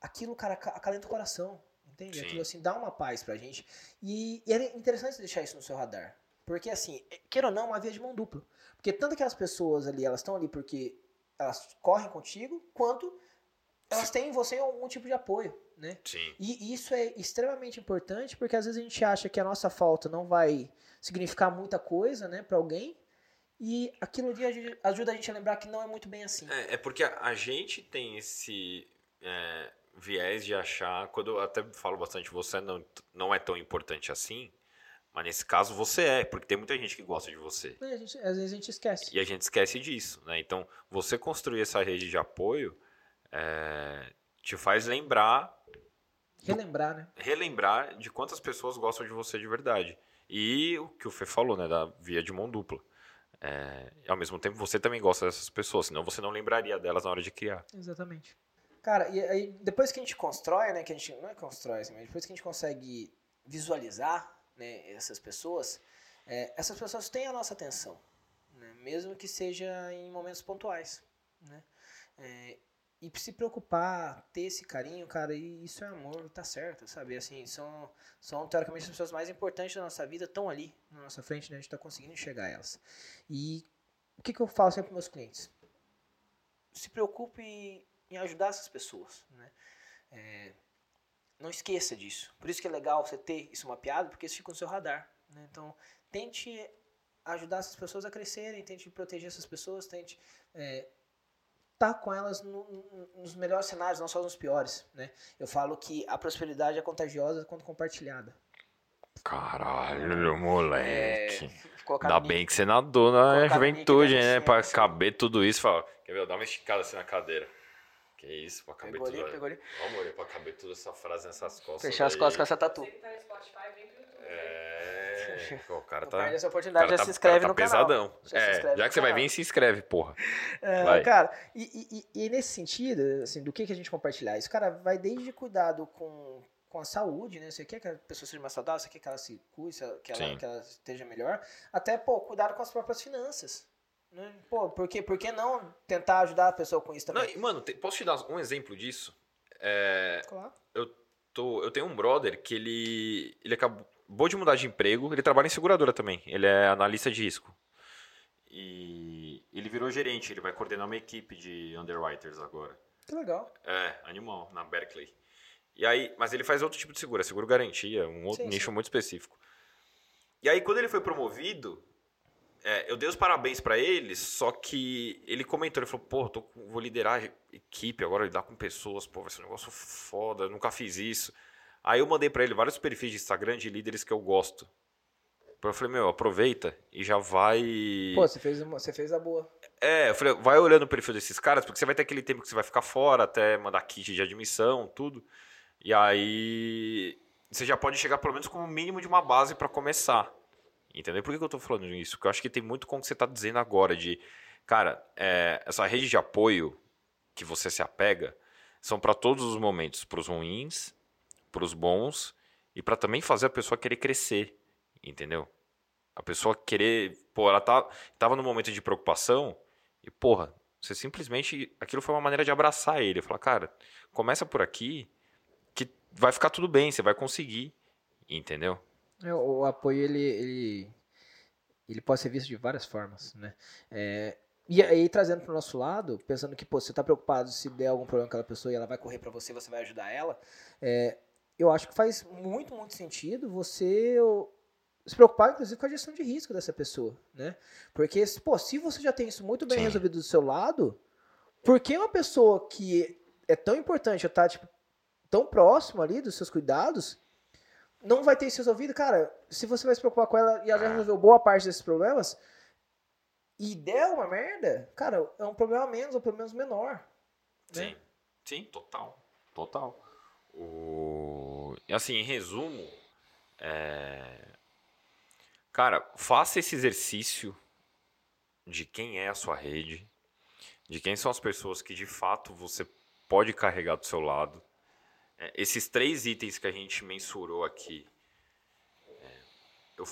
aquilo, 0.00 0.36
cara, 0.36 0.54
aca- 0.54 0.70
acalenta 0.70 1.06
o 1.06 1.10
coração. 1.10 1.60
Entende? 1.88 2.18
Sim. 2.20 2.26
Aquilo, 2.26 2.42
assim, 2.42 2.60
dá 2.60 2.78
uma 2.78 2.90
paz 2.90 3.22
pra 3.22 3.36
gente. 3.36 3.66
E, 4.02 4.42
e 4.46 4.52
é 4.52 4.76
interessante 4.76 5.18
deixar 5.18 5.42
isso 5.42 5.56
no 5.56 5.62
seu 5.62 5.74
radar. 5.76 6.16
Porque, 6.44 6.70
assim, 6.70 7.04
é- 7.10 7.18
queira 7.28 7.48
ou 7.48 7.52
não, 7.54 7.62
é 7.62 7.66
uma 7.66 7.80
via 7.80 7.90
de 7.90 7.98
mão 7.98 8.14
dupla. 8.14 8.40
Porque 8.76 8.92
tanto 8.92 9.14
aquelas 9.14 9.34
pessoas 9.34 9.86
ali, 9.88 10.04
elas 10.04 10.20
estão 10.20 10.36
ali 10.36 10.46
porque 10.46 10.96
elas 11.38 11.76
correm 11.82 12.08
contigo, 12.10 12.62
quanto 12.72 13.18
elas 13.90 14.10
têm 14.10 14.28
em 14.28 14.32
você 14.32 14.58
algum 14.58 14.86
tipo 14.88 15.06
de 15.06 15.12
apoio, 15.12 15.58
né? 15.76 15.98
Sim. 16.04 16.34
E 16.38 16.72
isso 16.72 16.94
é 16.94 17.06
extremamente 17.16 17.80
importante 17.80 18.36
porque 18.36 18.54
às 18.56 18.64
vezes 18.66 18.78
a 18.78 18.82
gente 18.82 19.04
acha 19.04 19.28
que 19.28 19.40
a 19.40 19.44
nossa 19.44 19.68
falta 19.70 20.08
não 20.08 20.26
vai 20.26 20.70
significar 21.00 21.50
muita 21.54 21.78
coisa, 21.78 22.28
né, 22.28 22.42
para 22.42 22.56
alguém. 22.58 22.96
E 23.58 23.92
aquilo 24.00 24.30
ali 24.30 24.44
aju- 24.44 24.76
ajuda 24.84 25.12
a 25.12 25.14
gente 25.14 25.30
a 25.30 25.34
lembrar 25.34 25.56
que 25.56 25.68
não 25.68 25.82
é 25.82 25.86
muito 25.86 26.08
bem 26.08 26.24
assim. 26.24 26.46
É, 26.50 26.74
é 26.74 26.76
porque 26.76 27.02
a, 27.04 27.18
a 27.20 27.34
gente 27.34 27.82
tem 27.82 28.18
esse 28.18 28.86
é, 29.22 29.72
viés 29.96 30.44
de 30.44 30.54
achar, 30.54 31.08
quando 31.08 31.30
eu 31.32 31.40
até 31.40 31.62
falo 31.72 31.96
bastante, 31.96 32.30
você 32.30 32.60
não, 32.60 32.84
não 33.14 33.34
é 33.34 33.38
tão 33.38 33.56
importante 33.56 34.12
assim, 34.12 34.52
mas 35.12 35.24
nesse 35.24 35.46
caso 35.46 35.74
você 35.74 36.02
é, 36.02 36.24
porque 36.24 36.46
tem 36.46 36.58
muita 36.58 36.76
gente 36.76 36.94
que 36.94 37.02
gosta 37.02 37.30
de 37.30 37.36
você. 37.38 37.76
A 37.80 37.96
gente- 37.96 38.18
às 38.18 38.36
vezes 38.36 38.52
a 38.52 38.54
gente 38.56 38.68
esquece. 38.70 39.16
E 39.16 39.18
a 39.18 39.24
gente 39.24 39.40
esquece 39.40 39.78
disso, 39.80 40.22
né? 40.26 40.38
Então, 40.38 40.68
você 40.90 41.16
construir 41.16 41.62
essa 41.62 41.82
rede 41.82 42.10
de 42.10 42.18
apoio 42.18 42.78
é, 43.32 44.12
te 44.42 44.56
faz 44.56 44.86
lembrar, 44.86 45.54
Relembrar, 46.44 46.94
né? 46.96 47.08
relembrar 47.16 47.96
de 47.98 48.10
quantas 48.10 48.38
pessoas 48.38 48.76
gostam 48.76 49.04
de 49.06 49.12
você 49.12 49.38
de 49.38 49.48
verdade. 49.48 49.98
E 50.28 50.78
o 50.78 50.88
que 50.90 51.08
o 51.08 51.10
Fê 51.10 51.24
falou, 51.26 51.56
né? 51.56 51.66
Da 51.66 51.86
via 52.00 52.22
de 52.22 52.32
mão 52.32 52.48
dupla. 52.48 52.78
É, 53.40 53.92
e 54.04 54.10
ao 54.10 54.16
mesmo 54.16 54.38
tempo, 54.38 54.56
você 54.56 54.78
também 54.78 55.00
gosta 55.00 55.26
dessas 55.26 55.50
pessoas, 55.50 55.86
senão 55.86 56.04
você 56.04 56.20
não 56.20 56.30
lembraria 56.30 56.78
delas 56.78 57.04
na 57.04 57.10
hora 57.10 57.22
de 57.22 57.30
criar. 57.30 57.64
Exatamente. 57.74 58.36
Cara, 58.82 59.08
e 59.08 59.20
aí 59.20 59.52
depois 59.60 59.90
que 59.90 59.98
a 59.98 60.02
gente 60.02 60.16
constrói, 60.16 60.72
né, 60.72 60.82
que 60.82 60.92
a 60.92 60.96
gente 60.96 61.12
não 61.20 61.28
é 61.28 61.34
constrói, 61.34 61.80
assim, 61.80 61.94
mas 61.94 62.06
depois 62.06 62.24
que 62.24 62.32
a 62.32 62.36
gente 62.36 62.42
consegue 62.42 63.12
visualizar, 63.44 64.32
né, 64.56 64.90
essas 64.92 65.18
pessoas, 65.18 65.80
é, 66.26 66.54
essas 66.56 66.78
pessoas 66.78 67.08
têm 67.08 67.26
a 67.26 67.32
nossa 67.32 67.52
atenção, 67.52 68.00
né, 68.54 68.72
mesmo 68.78 69.14
que 69.16 69.28
seja 69.28 69.92
em 69.92 70.10
momentos 70.10 70.40
pontuais, 70.40 71.02
né? 71.42 71.62
É, 72.18 72.58
e 73.00 73.12
se 73.18 73.32
preocupar, 73.32 74.26
ter 74.32 74.42
esse 74.42 74.64
carinho, 74.64 75.06
cara, 75.06 75.34
e 75.34 75.64
isso 75.64 75.84
é 75.84 75.88
amor, 75.88 76.28
tá 76.30 76.42
certo, 76.42 76.88
sabe? 76.88 77.16
Assim, 77.16 77.44
são, 77.46 77.90
são 78.18 78.48
teoricamente 78.48 78.84
as 78.84 78.90
pessoas 78.90 79.12
mais 79.12 79.28
importantes 79.28 79.76
da 79.76 79.82
nossa 79.82 80.06
vida, 80.06 80.24
estão 80.24 80.48
ali 80.48 80.74
na 80.90 81.02
nossa 81.02 81.22
frente, 81.22 81.50
né? 81.50 81.58
A 81.58 81.60
gente 81.60 81.70
tá 81.70 81.76
conseguindo 81.76 82.14
enxergar 82.14 82.48
elas. 82.48 82.80
E 83.28 83.66
o 84.16 84.22
que, 84.22 84.32
que 84.32 84.40
eu 84.40 84.46
falo 84.46 84.70
sempre 84.70 84.88
para 84.88 84.94
meus 84.94 85.08
clientes? 85.08 85.50
Se 86.72 86.88
preocupe 86.88 87.42
em 88.10 88.16
ajudar 88.16 88.48
essas 88.48 88.68
pessoas, 88.68 89.24
né? 89.30 89.52
É, 90.10 90.54
não 91.38 91.50
esqueça 91.50 91.94
disso. 91.94 92.34
Por 92.38 92.48
isso 92.48 92.60
que 92.60 92.66
é 92.66 92.70
legal 92.70 93.04
você 93.04 93.18
ter 93.18 93.50
isso 93.52 93.68
mapeado, 93.68 94.08
porque 94.08 94.26
isso 94.26 94.36
fica 94.36 94.50
no 94.50 94.56
seu 94.56 94.68
radar. 94.68 95.10
Né? 95.28 95.46
Então, 95.50 95.74
tente 96.10 96.70
ajudar 97.24 97.58
essas 97.58 97.76
pessoas 97.76 98.04
a 98.04 98.10
crescerem, 98.10 98.64
tente 98.64 98.88
proteger 98.88 99.26
essas 99.26 99.44
pessoas, 99.44 99.86
tente 99.86 100.18
é, 100.54 100.88
estar 101.76 101.94
com 101.94 102.12
elas 102.12 102.42
no, 102.42 102.64
no, 102.64 103.08
nos 103.22 103.36
melhores 103.36 103.66
cenários, 103.66 104.00
não 104.00 104.08
só 104.08 104.22
nos 104.22 104.34
piores. 104.34 104.84
Né? 104.94 105.10
Eu 105.38 105.46
falo 105.46 105.76
que 105.76 106.04
a 106.08 106.18
prosperidade 106.18 106.78
é 106.78 106.82
contagiosa 106.82 107.44
quando 107.44 107.62
compartilhada. 107.62 108.34
Caralho, 109.22 110.36
moleque. 110.36 111.46
É, 111.46 111.76
Ainda 112.02 112.20
bem 112.20 112.44
que 112.44 112.52
você 112.52 112.64
nadou 112.64 113.12
na 113.12 113.46
juventude, 113.48 114.14
né? 114.14 114.40
Pra 114.40 114.62
caber 114.62 115.16
tudo 115.16 115.44
isso. 115.44 115.60
Fala, 115.60 115.84
quer 116.04 116.12
ver? 116.12 116.26
Dá 116.26 116.34
uma 116.34 116.44
esticada 116.44 116.80
assim 116.80 116.96
na 116.96 117.04
cadeira. 117.04 117.48
Que 118.26 118.32
isso, 118.44 118.64
pra 118.64 118.74
caber 118.74 118.92
Pegou 118.94 119.06
tudo. 119.06 119.22
ali, 119.22 119.30
pegou 119.32 119.46
ali. 119.46 119.58
Ó, 119.82 119.86
amor, 119.86 120.12
pra 120.14 120.24
caber 120.24 120.56
toda 120.56 120.72
essa 120.72 120.92
frase 120.92 121.26
nessas 121.28 121.60
costas. 121.60 121.82
Fechar 121.82 122.06
as 122.06 122.16
costas 122.16 122.36
com 122.36 122.42
essa 122.42 122.56
tatu. 122.56 122.84
Tá 122.84 123.08
no 123.12 123.20
Spotify, 123.20 123.72
vem 123.74 123.86
pro 123.86 124.02
YouTube. 124.02 124.24
É. 124.26 125.60
Pô, 125.68 125.76
o 125.76 125.82
cara 125.82 126.06
tá. 126.06 126.18
perde 126.18 126.34
essa 126.34 126.48
oportunidade, 126.48 126.86
cara 126.86 126.96
já 126.96 126.98
tá, 126.98 127.04
se 127.04 127.10
inscreve 127.10 127.40
cara 127.40 127.48
no 127.48 127.54
tá 127.54 127.62
canal. 127.68 127.86
pesadão. 127.86 128.20
Já 128.24 128.28
se 128.28 128.36
é, 128.36 128.50
inscreve 128.52 128.76
já 128.78 128.88
que 128.88 128.94
você 128.94 129.00
vai 129.00 129.12
vir, 129.12 129.28
se 129.28 129.40
inscreve, 129.40 129.82
porra. 129.82 130.14
É, 130.60 130.82
Vai. 130.82 131.02
cara, 131.04 131.30
e, 131.54 131.62
e- 131.62 131.98
e- 132.14 132.24
e 132.26 132.28
nesse 132.30 132.48
sentido, 132.48 133.22
assim, 133.22 133.42
do 133.44 133.52
que, 133.52 133.64
que 133.64 133.72
a 133.72 133.76
gente 133.76 133.90
compartilhar? 133.90 134.36
Isso, 134.38 134.50
cara, 134.50 134.70
vai 134.70 134.98
desde 134.98 135.32
cuidado 135.32 135.86
com, 135.86 136.42
com 136.68 136.80
a 136.80 136.84
saúde, 136.84 137.38
né? 137.38 137.50
Você 137.50 137.64
quer 137.64 137.78
que 137.78 137.86
a 137.86 137.94
pessoa 137.94 138.26
seja 138.26 138.40
mais 138.40 138.52
saudável, 138.54 138.80
você 138.80 138.88
quer 138.88 138.98
que 138.98 139.06
ela 139.06 139.18
se 139.18 139.40
cuide, 139.52 139.78
que 140.02 140.10
ela, 140.10 140.20
Sim. 140.20 140.36
que 140.36 140.44
ela 140.44 140.58
esteja 140.58 141.04
melhor, 141.04 141.40
até, 141.72 141.96
pô, 141.96 142.20
cuidado 142.22 142.54
com 142.54 142.62
as 142.62 142.70
próprias 142.72 143.00
finanças. 143.00 143.68
Pô, 144.48 144.70
por 144.70 144.88
que, 144.88 145.02
por 145.02 145.18
que 145.18 145.30
não 145.32 145.74
tentar 145.86 146.20
ajudar 146.20 146.48
a 146.48 146.52
pessoa 146.52 146.80
com 146.80 146.94
isso 146.94 147.12
Não, 147.12 147.20
também? 147.20 147.34
e, 147.36 147.38
mano, 147.38 147.60
te- 147.60 147.74
posso 147.74 147.98
te 147.98 148.04
dar 148.04 148.16
um 148.30 148.38
exemplo 148.38 148.74
disso? 148.76 149.14
É, 149.60 150.22
Claro. 150.28 150.52
tô- 151.34 151.62
eu 151.62 151.70
tenho 151.70 151.84
um 151.86 151.94
brother 151.94 152.42
que 152.42 152.54
ele, 152.54 153.36
ele 153.44 153.54
acabou 153.54 154.28
de 154.28 154.36
mudar 154.36 154.54
de 154.56 154.66
emprego, 154.66 155.12
ele 155.12 155.22
trabalha 155.22 155.46
em 155.46 155.50
seguradora 155.50 155.92
também, 155.92 156.22
ele 156.26 156.46
é 156.46 156.66
analista 156.68 157.10
de 157.10 157.22
risco. 157.22 157.54
E 158.48 159.44
ele 159.52 159.68
virou 159.68 159.90
gerente, 159.90 160.32
ele 160.32 160.40
vai 160.40 160.52
coordenar 160.52 160.86
uma 160.86 160.96
equipe 160.96 161.36
de 161.36 161.76
underwriters 161.78 162.38
agora. 162.38 162.78
Que 163.06 163.14
legal. 163.14 163.52
É, 163.64 164.00
animal, 164.04 164.50
na 164.54 164.64
Berkeley. 164.64 165.14
E 165.74 165.84
aí, 165.84 166.14
mas 166.16 166.32
ele 166.32 166.42
faz 166.42 166.62
outro 166.62 166.78
tipo 166.78 166.92
de 166.92 166.98
seguro, 166.98 167.20
é 167.20 167.24
seguro 167.24 167.46
garantia, 167.46 168.08
um 168.08 168.24
outro 168.24 168.44
Sim, 168.44 168.48
nicho 168.48 168.66
sim. 168.66 168.70
muito 168.72 168.86
específico. 168.86 169.38
E 170.42 170.48
aí, 170.48 170.60
quando 170.62 170.78
ele 170.78 170.88
foi 170.88 171.00
promovido, 171.02 171.82
é, 172.68 172.90
eu 172.90 172.96
dei 172.96 173.08
os 173.08 173.14
parabéns 173.14 173.60
pra 173.60 173.78
ele, 173.78 174.16
só 174.16 174.50
que 174.50 175.22
ele 175.24 175.44
comentou, 175.44 175.80
ele 175.80 175.88
falou, 175.88 176.04
pô, 176.04 176.28
tô 176.28 176.44
vou 176.68 176.80
liderar 176.80 177.22
a 177.22 177.56
equipe 177.56 178.04
agora, 178.04 178.24
lidar 178.24 178.42
com 178.42 178.56
pessoas, 178.56 179.06
pô, 179.06 179.22
vai 179.22 179.30
ser 179.30 179.42
um 179.42 179.44
negócio 179.44 179.70
foda, 179.70 180.44
eu 180.44 180.50
nunca 180.50 180.72
fiz 180.72 180.96
isso. 180.96 181.32
Aí 181.84 182.00
eu 182.00 182.06
mandei 182.08 182.28
pra 182.28 182.42
ele 182.42 182.54
vários 182.54 182.76
perfis 182.76 183.12
de 183.12 183.16
Instagram 183.18 183.56
de 183.56 183.70
líderes 183.70 184.02
que 184.02 184.12
eu 184.12 184.18
gosto. 184.18 184.68
Eu 185.62 185.72
falei, 185.72 185.92
meu, 185.92 186.08
aproveita 186.08 186.76
e 186.92 187.04
já 187.04 187.18
vai... 187.18 187.62
Pô, 188.16 188.26
você 188.26 188.40
fez, 188.40 188.60
uma, 188.60 188.80
você 188.80 188.92
fez 188.92 189.12
a 189.12 189.18
boa. 189.20 189.48
É, 189.80 190.10
eu 190.10 190.14
falei, 190.16 190.34
vai 190.34 190.58
olhando 190.58 190.82
o 190.82 190.88
perfil 190.88 191.14
desses 191.14 191.38
caras, 191.38 191.64
porque 191.64 191.78
você 191.78 191.86
vai 191.86 191.94
ter 191.94 192.02
aquele 192.02 192.22
tempo 192.22 192.42
que 192.42 192.48
você 192.48 192.54
vai 192.54 192.64
ficar 192.64 192.82
fora, 192.82 193.22
até 193.22 193.56
mandar 193.56 193.80
kit 193.82 194.12
de 194.12 194.22
admissão, 194.22 194.88
tudo. 194.88 195.24
E 195.84 195.94
aí 195.94 197.16
você 197.48 197.64
já 197.64 197.76
pode 197.76 197.96
chegar 197.96 198.18
pelo 198.18 198.34
menos 198.34 198.48
com 198.48 198.58
o 198.58 198.66
mínimo 198.66 199.00
de 199.00 199.06
uma 199.06 199.22
base 199.22 199.54
pra 199.54 199.68
começar. 199.68 200.35
Entendeu? 200.96 201.22
Por 201.22 201.32
que, 201.32 201.38
que 201.38 201.44
eu 201.44 201.48
tô 201.48 201.58
falando 201.58 201.86
isso? 201.88 202.16
Porque 202.16 202.26
eu 202.26 202.30
acho 202.30 202.40
que 202.40 202.48
tem 202.48 202.62
muito 202.62 202.86
com 202.86 202.96
o 202.96 203.00
que 203.00 203.06
você 203.06 203.14
tá 203.14 203.26
dizendo 203.26 203.58
agora, 203.58 203.94
de, 203.94 204.18
cara, 204.64 205.04
é, 205.14 205.62
essa 205.66 205.86
rede 205.86 206.08
de 206.08 206.16
apoio 206.16 206.80
que 207.34 207.44
você 207.44 207.70
se 207.70 207.82
apega 207.82 208.34
são 208.80 208.98
pra 208.98 209.12
todos 209.12 209.44
os 209.44 209.58
momentos, 209.58 210.04
pros 210.04 210.28
ruins, 210.28 210.94
pros 211.52 211.74
bons 211.74 212.34
e 212.74 212.82
pra 212.82 212.96
também 212.96 213.20
fazer 213.20 213.46
a 213.46 213.50
pessoa 213.50 213.76
querer 213.76 213.96
crescer, 213.96 214.58
entendeu? 215.02 215.46
A 216.14 216.22
pessoa 216.22 216.56
querer, 216.56 217.14
pô, 217.34 217.50
ela 217.50 217.60
tá, 217.60 217.86
tava 218.18 218.34
num 218.34 218.42
momento 218.42 218.72
de 218.72 218.80
preocupação 218.80 219.54
e, 220.02 220.10
porra, 220.10 220.54
você 220.80 220.94
simplesmente. 220.94 221.74
Aquilo 221.78 222.00
foi 222.00 222.14
uma 222.14 222.20
maneira 222.20 222.44
de 222.44 222.50
abraçar 222.50 223.02
ele. 223.02 223.20
Falar, 223.20 223.38
cara, 223.38 223.72
começa 224.12 224.46
por 224.46 224.62
aqui 224.62 225.10
que 225.74 225.90
vai 226.12 226.32
ficar 226.32 226.48
tudo 226.48 226.68
bem, 226.68 226.90
você 226.90 227.02
vai 227.02 227.14
conseguir. 227.14 227.74
Entendeu? 228.28 228.80
É, 229.22 229.34
O, 229.34 229.64
apoio, 229.64 230.02
ele, 230.02 230.20
ele, 230.20 230.90
ele 231.88 232.00
pode 232.00 232.20
ser 232.20 232.28
visto 232.28 232.46
de 232.46 232.56
várias 232.56 232.84
formas, 232.84 233.34
né? 233.34 233.54
É, 233.90 234.36
e 234.68 234.82
aí, 234.82 235.08
trazendo 235.08 235.42
para 235.42 235.52
o 235.52 235.54
nosso 235.54 235.78
lado, 235.78 236.18
pensando 236.26 236.56
que, 236.56 236.64
pô, 236.64 236.80
você 236.80 236.92
tá 236.92 237.04
preocupado 237.04 237.50
se 237.50 237.70
der 237.70 237.86
algum 237.86 238.04
problema 238.04 238.26
com 238.26 238.30
aquela 238.36 238.44
pessoa 238.44 238.72
e 238.72 238.74
ela 238.74 238.86
vai 238.86 238.98
correr 238.98 239.18
para 239.18 239.30
você, 239.30 239.52
você 239.52 239.70
vai 239.70 239.82
ajudar 239.82 240.10
ela, 240.10 240.38
é, 240.82 241.18
eu 241.58 241.70
acho 241.70 241.88
que 241.88 241.94
faz 241.94 242.24
muito, 242.24 242.74
muito 242.74 242.94
sentido 242.94 243.48
você 243.48 244.18
se 245.06 245.14
preocupar, 245.14 245.52
inclusive, 245.52 245.78
com 245.78 245.86
a 245.86 245.88
gestão 245.88 246.12
de 246.12 246.22
risco 246.22 246.52
dessa 246.52 246.72
pessoa, 246.72 247.16
né? 247.32 247.56
Porque, 247.94 248.24
pô, 248.44 248.58
se 248.58 248.76
você 248.78 249.00
já 249.00 249.12
tem 249.12 249.28
isso 249.28 249.44
muito 249.44 249.64
bem 249.64 249.78
Sim. 249.78 249.84
resolvido 249.84 250.14
do 250.14 250.22
seu 250.22 250.40
lado, 250.40 250.98
por 251.64 251.78
que 251.78 251.96
uma 251.96 252.08
pessoa 252.08 252.68
que 252.68 253.16
é 253.46 253.54
tão 253.54 253.76
importante, 253.76 254.28
tá, 254.28 254.48
tipo, 254.48 254.68
tão 255.30 255.46
próximo 255.46 256.02
ali 256.02 256.20
dos 256.20 256.34
seus 256.34 256.50
cuidados, 256.50 257.18
não 258.06 258.22
vai 258.22 258.36
ter 258.36 258.46
isso 258.46 258.58
resolvido, 258.58 258.94
cara. 258.94 259.34
Se 259.50 259.66
você 259.66 259.84
vai 259.84 259.94
se 259.94 260.00
preocupar 260.00 260.26
com 260.28 260.38
ela 260.38 260.64
e 260.64 260.70
ela 260.70 260.80
já 260.80 260.88
resolveu 260.90 261.18
boa 261.18 261.40
parte 261.40 261.66
desses 261.66 261.82
problemas 261.82 262.38
e 263.58 263.74
der 263.74 264.06
uma 264.06 264.28
merda, 264.28 264.90
cara, 264.94 265.28
é 265.38 265.44
um 265.44 265.54
problema 265.54 265.86
menos 265.86 266.14
ou 266.14 266.20
pelo 266.20 266.36
menos 266.36 266.52
menor. 266.52 267.04
Né? 267.74 267.88
Sim. 267.88 267.96
Sim, 268.44 268.64
total. 268.64 269.18
Total. 269.52 270.00
O... 270.54 271.74
E 271.88 271.92
assim, 271.92 272.14
em 272.14 272.22
resumo, 272.22 272.88
é... 273.58 274.52
cara, 275.72 276.00
faça 276.16 276.60
esse 276.60 276.76
exercício 276.76 277.56
de 278.64 278.84
quem 278.84 279.18
é 279.18 279.28
a 279.28 279.34
sua 279.34 279.56
rede, 279.56 280.08
de 280.88 281.00
quem 281.00 281.16
são 281.16 281.30
as 281.30 281.40
pessoas 281.40 281.82
que 281.82 281.92
de 281.92 282.06
fato 282.06 282.54
você 282.54 282.86
pode 283.28 283.52
carregar 283.52 283.96
do 283.96 284.06
seu 284.06 284.20
lado. 284.20 284.62
É, 285.38 285.52
esses 285.54 285.88
três 285.88 286.24
itens 286.26 286.58
que 286.58 286.66
a 286.66 286.72
gente 286.72 287.04
mensurou 287.04 287.64
aqui, 287.64 288.06
é, 289.20 289.30
eu 289.98 290.04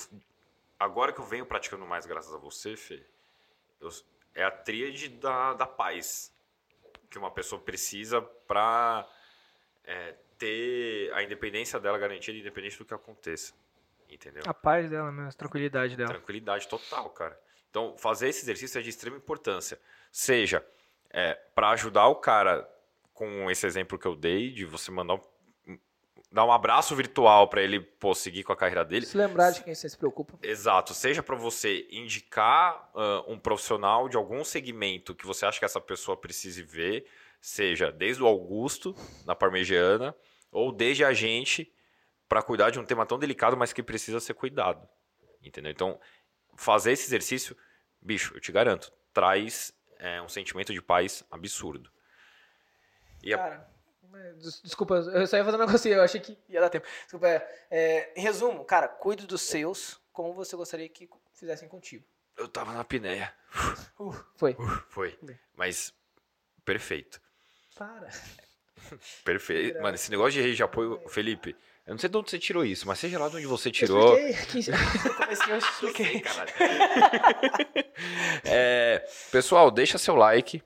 agora 0.78 1.12
que 1.12 1.20
eu 1.20 1.24
venho 1.24 1.46
praticando 1.46 1.86
mais 1.86 2.04
graças 2.06 2.32
a 2.34 2.38
você, 2.38 2.76
Fê, 2.76 3.02
eu- 3.80 3.90
é 4.34 4.42
a 4.44 4.50
tríade 4.50 5.08
da, 5.08 5.54
da 5.54 5.66
paz 5.66 6.32
que 7.08 7.18
uma 7.18 7.30
pessoa 7.30 7.60
precisa 7.60 8.20
para 8.20 9.08
ter 10.38 11.12
a 11.14 11.22
independência 11.22 11.78
dela 11.78 11.96
garantida, 11.98 12.36
independente 12.36 12.76
do 12.78 12.84
que 12.84 12.92
aconteça. 12.92 13.54
Entendeu? 14.10 14.42
A 14.46 14.54
paz 14.54 14.88
dela 14.90 15.10
mesmo, 15.12 15.28
a 15.28 15.32
tranquilidade 15.32 15.96
dela. 15.96 16.08
Tranquilidade 16.10 16.66
total, 16.68 17.10
cara. 17.10 17.40
Então, 17.70 17.96
fazer 17.96 18.28
esse 18.28 18.42
exercício 18.42 18.78
é 18.78 18.82
de 18.82 18.90
extrema 18.90 19.16
importância. 19.16 19.80
Seja 20.10 20.64
é, 21.10 21.34
para 21.54 21.70
ajudar 21.70 22.08
o 22.08 22.16
cara 22.16 22.68
com 23.14 23.50
esse 23.50 23.64
exemplo 23.64 23.98
que 23.98 24.06
eu 24.06 24.16
dei, 24.16 24.50
de 24.50 24.66
você 24.66 24.90
mandar 24.90 25.14
um, 25.14 25.78
dar 26.30 26.44
um 26.44 26.52
abraço 26.52 26.96
virtual 26.96 27.48
para 27.48 27.62
ele 27.62 27.80
pô, 27.80 28.12
seguir 28.12 28.42
com 28.42 28.52
a 28.52 28.56
carreira 28.56 28.84
dele. 28.84 29.06
Se 29.06 29.16
lembrar 29.16 29.52
de 29.52 29.62
quem 29.62 29.72
você 29.72 29.88
se 29.88 29.96
preocupa. 29.96 30.36
Exato. 30.42 30.92
Seja 30.92 31.22
para 31.22 31.36
você 31.36 31.86
indicar 31.90 32.90
ah, 32.92 33.24
um 33.28 33.38
profissional 33.38 34.08
de 34.08 34.16
algum 34.16 34.44
segmento 34.44 35.14
que 35.14 35.24
você 35.24 35.46
acha 35.46 35.60
que 35.60 35.64
essa 35.64 35.80
pessoa 35.80 36.16
precise 36.16 36.62
ver, 36.62 37.06
seja 37.40 37.92
desde 37.92 38.20
o 38.20 38.26
Augusto, 38.26 38.96
na 39.24 39.34
Parmegiana, 39.34 40.14
ou 40.50 40.72
desde 40.72 41.04
a 41.04 41.12
gente, 41.12 41.72
para 42.28 42.42
cuidar 42.42 42.70
de 42.70 42.80
um 42.80 42.84
tema 42.84 43.06
tão 43.06 43.18
delicado, 43.18 43.56
mas 43.56 43.72
que 43.72 43.82
precisa 43.82 44.18
ser 44.18 44.34
cuidado. 44.34 44.88
Entendeu? 45.40 45.70
Então, 45.70 46.00
fazer 46.56 46.92
esse 46.92 47.06
exercício, 47.06 47.56
bicho, 48.02 48.34
eu 48.34 48.40
te 48.40 48.50
garanto, 48.50 48.92
traz 49.12 49.72
é, 50.00 50.20
um 50.20 50.28
sentimento 50.28 50.72
de 50.72 50.82
paz 50.82 51.22
absurdo. 51.30 51.93
E 53.24 53.36
Cara, 53.36 53.68
des- 54.38 54.60
desculpa, 54.62 54.94
eu 54.96 55.26
só 55.26 55.36
ia 55.36 55.44
fazer 55.44 55.56
um 55.56 55.66
negocinho, 55.66 55.94
eu 55.96 56.02
achei 56.02 56.20
que 56.20 56.38
ia 56.48 56.60
dar 56.60 56.70
tempo. 56.70 56.86
Desculpa, 57.02 57.28
é, 57.28 57.66
é, 57.70 58.12
em 58.16 58.20
resumo, 58.22 58.64
cara, 58.64 58.88
cuide 58.88 59.26
dos 59.26 59.42
seus 59.42 60.00
como 60.12 60.32
você 60.34 60.56
gostaria 60.56 60.88
que 60.88 61.08
fizessem 61.32 61.68
contigo. 61.68 62.04
Eu 62.36 62.48
tava 62.48 62.72
na 62.72 62.80
apneia. 62.80 63.32
Foi. 64.36 64.56
Foi. 64.88 65.18
Mas 65.56 65.92
perfeito. 66.64 67.20
Para. 67.76 68.08
Perfeito. 69.24 69.80
Mano, 69.80 69.94
esse 69.94 70.10
negócio 70.10 70.32
de 70.32 70.40
rede 70.42 70.56
de 70.56 70.62
apoio, 70.62 71.00
Felipe, 71.08 71.56
eu 71.86 71.92
não 71.94 71.98
sei 71.98 72.08
de 72.08 72.16
onde 72.16 72.30
você 72.30 72.38
tirou 72.38 72.64
isso, 72.64 72.86
mas 72.86 72.98
seja 72.98 73.18
lá 73.18 73.28
de 73.28 73.36
onde 73.36 73.46
você 73.46 73.68
Eu 73.68 73.72
tirou. 73.72 74.18
expliquei 74.18 74.42
aqui. 74.42 74.70
No 75.08 75.14
comecinho 75.14 75.50
eu 75.50 75.58
expliquei. 75.58 76.22
É, 78.44 79.06
pessoal, 79.30 79.70
deixa 79.70 79.98
seu 79.98 80.14
like. 80.16 80.62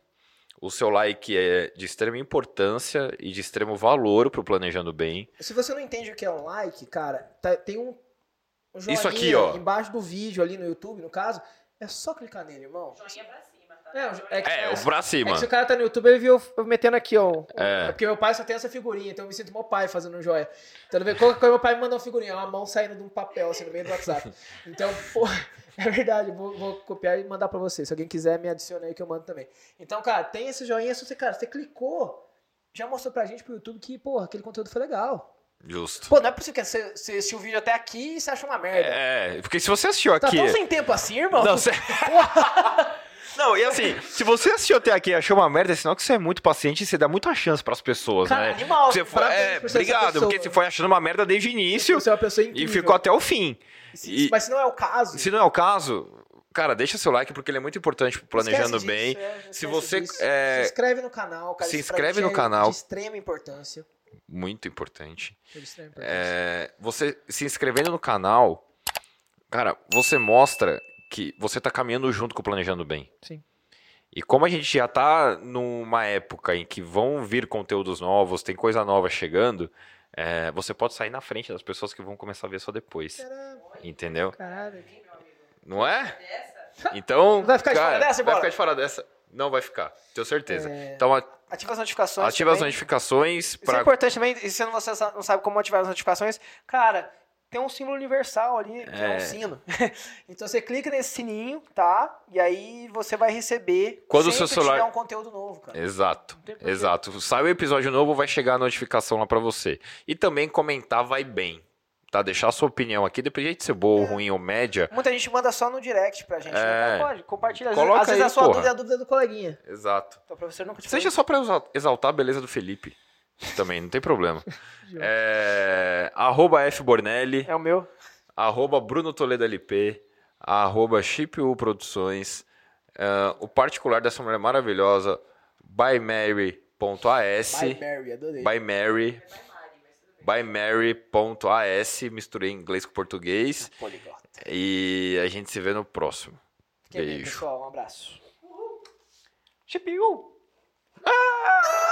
O 0.60 0.70
seu 0.70 0.90
like 0.90 1.36
é 1.36 1.68
de 1.76 1.84
extrema 1.84 2.18
importância 2.18 3.14
e 3.20 3.30
de 3.30 3.40
extremo 3.40 3.76
valor 3.76 4.30
pro 4.30 4.42
Planejando 4.42 4.92
Bem. 4.92 5.28
Se 5.40 5.52
você 5.52 5.72
não 5.72 5.80
entende 5.80 6.10
o 6.10 6.16
que 6.16 6.24
é 6.24 6.30
um 6.30 6.44
like, 6.44 6.84
cara, 6.86 7.18
tá- 7.40 7.56
tem 7.56 7.78
um, 7.78 7.96
um 8.74 8.80
joinha 8.80 8.98
Isso 8.98 9.06
aqui, 9.08 9.34
ó. 9.34 9.54
embaixo 9.56 9.92
do 9.92 10.00
vídeo 10.00 10.42
ali 10.42 10.58
no 10.58 10.64
YouTube, 10.66 11.00
no 11.00 11.10
caso. 11.10 11.40
É 11.80 11.86
só 11.86 12.12
clicar 12.12 12.44
nele, 12.44 12.64
irmão. 12.64 12.92
Joinha 12.96 13.24
pra 13.24 13.40
cima? 13.40 13.48
É, 13.95 14.07
o- 14.07 14.23
é, 14.30 14.42
que- 14.42 14.50
É, 14.50 14.64
é, 14.64 14.73
o 14.75 14.83
pra 14.85 14.99
é 14.99 15.02
cima. 15.02 15.33
que 15.33 15.38
se 15.38 15.45
o 15.45 15.49
cara 15.49 15.64
tá 15.66 15.75
no 15.76 15.83
YouTube, 15.83 16.07
ele 16.09 16.18
viu 16.18 16.40
eu 16.57 16.64
metendo 16.64 16.97
aqui, 16.97 17.16
ó. 17.16 17.45
É. 17.57 17.85
É. 17.85 17.87
porque 17.87 18.04
meu 18.07 18.16
pai 18.16 18.35
só 18.35 18.45
tem 18.45 18.54
essa 18.57 18.68
figurinha, 18.68 19.11
então 19.12 19.25
eu 19.25 19.28
me 19.28 19.35
sinto 19.35 19.52
meu 19.52 19.64
pai 19.64 19.88
fazendo 19.88 20.16
um 20.16 20.23
joia. 20.23 20.49
Então, 20.88 21.00
qualquer 21.16 21.38
coisa, 21.38 21.49
meu 21.52 21.59
pai 21.59 21.75
me 21.75 21.80
manda 21.80 21.95
uma 21.95 22.00
figurinha, 22.00 22.35
uma 22.35 22.47
mão 22.47 22.66
saindo 22.66 22.95
de 22.95 23.02
um 23.02 23.09
papel, 23.09 23.50
assim, 23.50 23.64
no 23.64 23.73
meio 23.73 23.85
do 23.85 23.90
WhatsApp. 23.90 24.30
Então, 24.66 24.90
pô, 25.14 25.26
é 25.78 25.90
verdade, 25.90 26.30
vou, 26.33 26.57
vou 26.59 26.76
copiar 26.80 27.18
e 27.18 27.25
mandar 27.25 27.49
pra 27.49 27.59
você. 27.59 27.85
Se 27.87 27.92
alguém 27.92 28.07
quiser, 28.09 28.38
me 28.38 28.49
adiciona 28.49 28.87
aí 28.87 28.95
que 28.95 29.02
eu 29.02 29.07
mando 29.07 29.25
também. 29.25 29.49
Então, 29.80 30.00
cara, 30.02 30.25
tem 30.25 30.49
esse 30.49 30.64
joinha, 30.66 30.95
se 30.95 31.04
você, 31.07 31.14
cara, 31.14 31.33
você 31.33 31.47
clicou, 31.47 32.28
já 32.75 32.87
mostrou 32.87 33.12
pra 33.12 33.25
gente 33.25 33.42
pro 33.42 33.54
YouTube 33.54 33.78
que, 33.78 33.99
porra, 33.99 34.26
aquele 34.26 34.42
conteúdo 34.42 34.68
foi 34.71 34.83
legal. 34.83 35.35
Justo. 35.66 36.09
Pô, 36.09 36.21
não 36.21 36.28
é 36.28 36.33
possível 36.33 36.54
que 36.62 36.64
você, 36.68 36.90
você 36.95 37.12
assistiu 37.12 37.38
o 37.38 37.40
vídeo 37.40 37.59
até 37.59 37.73
aqui 37.75 38.16
e 38.16 38.21
você 38.21 38.30
acha 38.30 38.47
uma 38.47 38.59
merda. 38.59 38.88
É, 38.88 39.40
porque 39.42 39.59
se 39.59 39.68
você 39.68 39.88
assistiu 39.88 40.18
Tá 40.21 40.28
aqui. 40.28 40.37
tão 40.37 40.49
sem 40.49 40.66
tempo 40.68 40.92
assim, 40.92 41.18
irmão? 41.18 41.42
Não, 41.42 41.57
você... 41.59 41.71
Não, 43.38 43.57
e 43.57 43.64
assim, 43.64 43.99
se 44.02 44.25
você 44.25 44.50
assistiu 44.50 44.76
até 44.76 44.90
aqui 44.92 45.11
e 45.11 45.14
achou 45.14 45.37
uma 45.37 45.49
merda, 45.49 45.73
é 45.73 45.76
sinal 45.76 45.95
que 45.97 46.02
você 46.02 46.14
é 46.14 46.18
muito 46.18 46.42
paciente 46.42 46.83
e 46.83 46.87
você 46.87 46.99
dá 46.99 47.07
muita 47.09 47.33
chance 47.35 47.62
pras 47.62 47.80
pessoas, 47.80 48.28
Cara, 48.28 48.47
né? 48.49 48.50
animal, 48.52 48.92
Você 48.92 49.04
foi, 49.04 49.23
parabéns 49.23 49.40
é, 49.40 49.61
por 49.61 49.71
ser 49.71 49.78
essa 49.78 49.78
obrigado, 49.78 50.12
pessoa. 50.12 50.30
porque 50.30 50.42
você 50.42 50.50
foi 50.50 50.66
achando 50.66 50.87
uma 50.87 51.00
merda 51.00 51.25
desde 51.25 51.49
o 51.49 51.50
início 51.52 52.00
Você 52.00 52.11
é 52.11 52.12
uma 52.12 52.18
pessoa 52.18 52.45
e 52.45 52.50
incrível. 52.50 52.73
ficou 52.73 52.95
até 52.95 53.11
o 53.11 53.21
fim. 53.21 53.57
Se- 53.95 54.26
e- 54.26 54.28
Mas 54.30 54.42
se 54.45 54.50
não 54.50 54.59
é 54.59 54.64
o 54.66 54.73
caso... 54.73 55.18
Se 55.18 55.30
não 55.30 55.38
é 55.38 55.42
o 55.42 55.50
caso, 55.50 56.12
cara, 56.52 56.75
deixa 56.75 56.99
seu 56.99 57.12
like 57.12 57.33
porque 57.33 57.50
ele 57.50 57.59
é 57.59 57.61
muito 57.61 57.78
importante 57.78 58.18
pro 58.18 58.26
Planejando 58.26 58.76
Esquece 58.76 58.87
Bem. 58.87 59.14
disso, 59.14 59.25
é, 59.49 59.52
Se 59.52 59.66
você, 59.66 60.00
disso. 60.00 60.14
é, 60.21 60.62
Se 60.64 60.71
inscreve 60.73 61.00
no 61.00 61.11
canal, 61.11 61.54
cara. 61.54 61.71
se 61.71 61.78
isso 61.78 61.87
pra 61.88 61.97
inscreve 61.97 62.14
gente 62.21 62.25
no 62.25 62.33
é 62.33 62.35
canal. 62.35 62.71
De 62.71 62.76
extrema 62.76 63.16
importância. 63.16 63.87
Muito 64.28 64.66
importante. 64.68 65.37
De 65.54 65.61
extrema 65.61 65.90
importância. 65.90 66.12
É, 66.12 66.71
você 66.80 67.16
se 67.28 67.45
inscrevendo 67.45 67.90
no 67.90 67.99
canal, 67.99 68.68
cara, 69.50 69.76
você 69.92 70.18
mostra 70.18 70.80
que 71.08 71.34
você 71.38 71.60
tá 71.60 71.70
caminhando 71.70 72.10
junto 72.12 72.34
com 72.34 72.40
o 72.40 72.44
Planejando 72.44 72.84
Bem. 72.84 73.10
Sim. 73.22 73.42
E 74.14 74.22
como 74.22 74.44
a 74.44 74.48
gente 74.48 74.64
já 74.64 74.88
tá 74.88 75.36
numa 75.38 76.04
época 76.06 76.54
em 76.56 76.64
que 76.64 76.80
vão 76.80 77.22
vir 77.24 77.46
conteúdos 77.46 78.00
novos, 78.00 78.42
tem 78.42 78.56
coisa 78.56 78.84
nova 78.84 79.08
chegando, 79.08 79.70
é, 80.16 80.50
você 80.52 80.72
pode 80.72 80.94
sair 80.94 81.10
na 81.10 81.20
frente 81.20 81.52
das 81.52 81.62
pessoas 81.62 81.92
que 81.92 82.00
vão 82.02 82.16
começar 82.16 82.46
a 82.46 82.50
ver 82.50 82.60
só 82.60 82.72
depois. 82.72 83.18
Caralho, 83.18 83.60
Entendeu? 83.84 84.32
caralho. 84.32 84.84
Não 85.64 85.86
é? 85.86 86.04
Dessa? 86.04 86.58
Então. 86.94 87.42
Vai 87.42 87.58
ficar 87.58 87.72
de 87.72 87.78
cara, 87.78 87.90
fora 87.96 88.06
dessa, 88.06 88.22
Vai 88.22 88.24
bora? 88.24 88.36
ficar 88.36 88.48
de 88.50 88.56
fora 88.56 88.74
dessa. 88.76 89.06
Não 89.32 89.50
vai 89.50 89.60
ficar, 89.60 89.92
tenho 90.14 90.24
certeza. 90.24 90.70
É, 90.70 90.94
Então, 90.94 91.14
a- 91.14 91.22
Ativa 91.50 91.72
as 91.72 91.78
notificações. 91.78 92.28
ativa 92.28 92.50
as 92.52 92.58
também. 92.58 92.68
notificações 92.68 93.44
Isso 93.62 93.70
é 93.76 93.80
importante 93.80 94.14
também, 94.14 94.32
e 94.42 94.50
se 94.50 94.64
você 94.66 94.90
não 95.14 95.22
sabe 95.22 95.42
como 95.42 95.58
ativar 95.58 95.80
as 95.82 95.88
notificações, 95.88 96.38
cara, 96.66 97.10
tem 97.50 97.61
um 97.61 97.69
símbolo 97.69 97.97
universal 97.97 98.59
ali, 98.59 98.85
que 98.85 98.90
é, 98.90 99.12
É. 99.12 99.17
um 99.17 99.21
sino. 99.21 99.62
então 100.28 100.47
você 100.47 100.61
clica 100.61 100.91
nesse 100.91 101.11
sininho, 101.11 101.63
tá? 101.75 102.21
E 102.30 102.39
aí 102.39 102.89
você 102.93 103.17
vai 103.17 103.30
receber 103.30 104.04
Quando 104.08 104.26
o 104.28 104.32
seu 104.32 104.47
celular- 104.47 104.75
tiver 104.76 104.84
um 104.84 104.91
conteúdo 104.93 105.30
novo, 105.30 105.61
cara. 105.61 105.78
Exato, 105.78 106.39
exato. 106.61 107.21
Sai 107.21 107.43
o 107.43 107.49
episódio 107.49 107.91
novo, 107.91 108.15
vai 108.15 108.28
chegar 108.28 108.54
a 108.54 108.58
notificação 108.58 109.19
lá 109.19 109.26
pra 109.26 109.39
você. 109.39 109.80
E 110.06 110.15
também 110.15 110.49
comentar 110.49 111.02
vai 111.04 111.25
bem, 111.25 111.63
tá? 112.11 112.21
Deixar 112.23 112.49
a 112.49 112.52
sua 112.52 112.69
opinião 112.69 113.06
aqui, 113.06 113.23
dependendo 113.23 113.56
de 113.56 113.65
ser 113.65 113.73
boa, 113.75 114.00
ou 114.02 114.06
ruim 114.06 114.30
ou 114.30 114.39
média. 114.39 114.89
Muita 114.93 115.11
gente 115.11 115.30
manda 115.30 115.50
só 115.50 115.71
no 115.71 115.80
direct 115.80 116.25
pra 116.26 116.39
gente. 116.41 116.54
É. 116.54 116.58
né? 116.58 116.99
Pode, 116.99 117.23
compartilha. 117.23 117.71
Coloca 117.73 118.00
às 118.02 118.06
vezes 118.08 118.23
aí, 118.23 118.26
a 118.26 118.28
sua 118.30 118.43
porra. 118.43 118.52
dúvida 118.54 118.69
é 118.69 118.71
a 118.71 118.75
dúvida 118.75 118.99
do 118.99 119.06
coleguinha. 119.06 119.58
Exato. 119.67 120.21
Então 120.25 120.37
professor 120.37 120.67
nunca 120.67 120.82
te 120.82 120.89
Seja 120.91 121.11
só 121.11 121.23
pra 121.23 121.39
exa- 121.41 121.65
exaltar 121.75 122.11
a 122.11 122.13
beleza 122.13 122.41
do 122.41 122.49
Felipe. 122.49 122.95
Também, 123.56 123.80
não 123.80 123.88
tem 123.88 124.00
problema. 124.00 124.42
É, 125.00 126.10
arroba 126.14 126.60
fbornelli, 126.72 127.44
É 127.46 127.54
o 127.54 127.58
meu. 127.58 127.86
arroba 128.34 128.80
Bruno 128.80 129.12
Toledo 129.12 129.44
LP, 129.44 130.02
arroba 130.40 131.02
ChipU 131.02 131.54
Produções, 131.56 132.42
é, 132.96 133.06
o 133.38 133.46
particular 133.46 134.00
dessa 134.00 134.22
mulher 134.22 134.38
maravilhosa, 134.38 135.20
bymary.as, 135.62 137.60
By 137.60 137.78
Mary, 137.78 138.12
adorei. 138.12 138.42
by 138.42 138.58
Mary, 138.60 139.22
bymary.as, 140.24 142.02
misturei 142.10 142.50
inglês 142.50 142.86
com 142.86 142.92
português, 142.92 143.70
Poliglota. 143.78 144.22
e 144.46 145.20
a 145.22 145.28
gente 145.28 145.50
se 145.50 145.60
vê 145.60 145.74
no 145.74 145.84
próximo. 145.84 146.40
Fiquem 146.84 147.02
bem, 147.02 147.16
Beijo. 147.16 147.30
pessoal. 147.32 147.60
Um 147.60 147.68
abraço. 147.68 148.18
Chipiu! 149.66 150.32
Ah! 151.04 151.84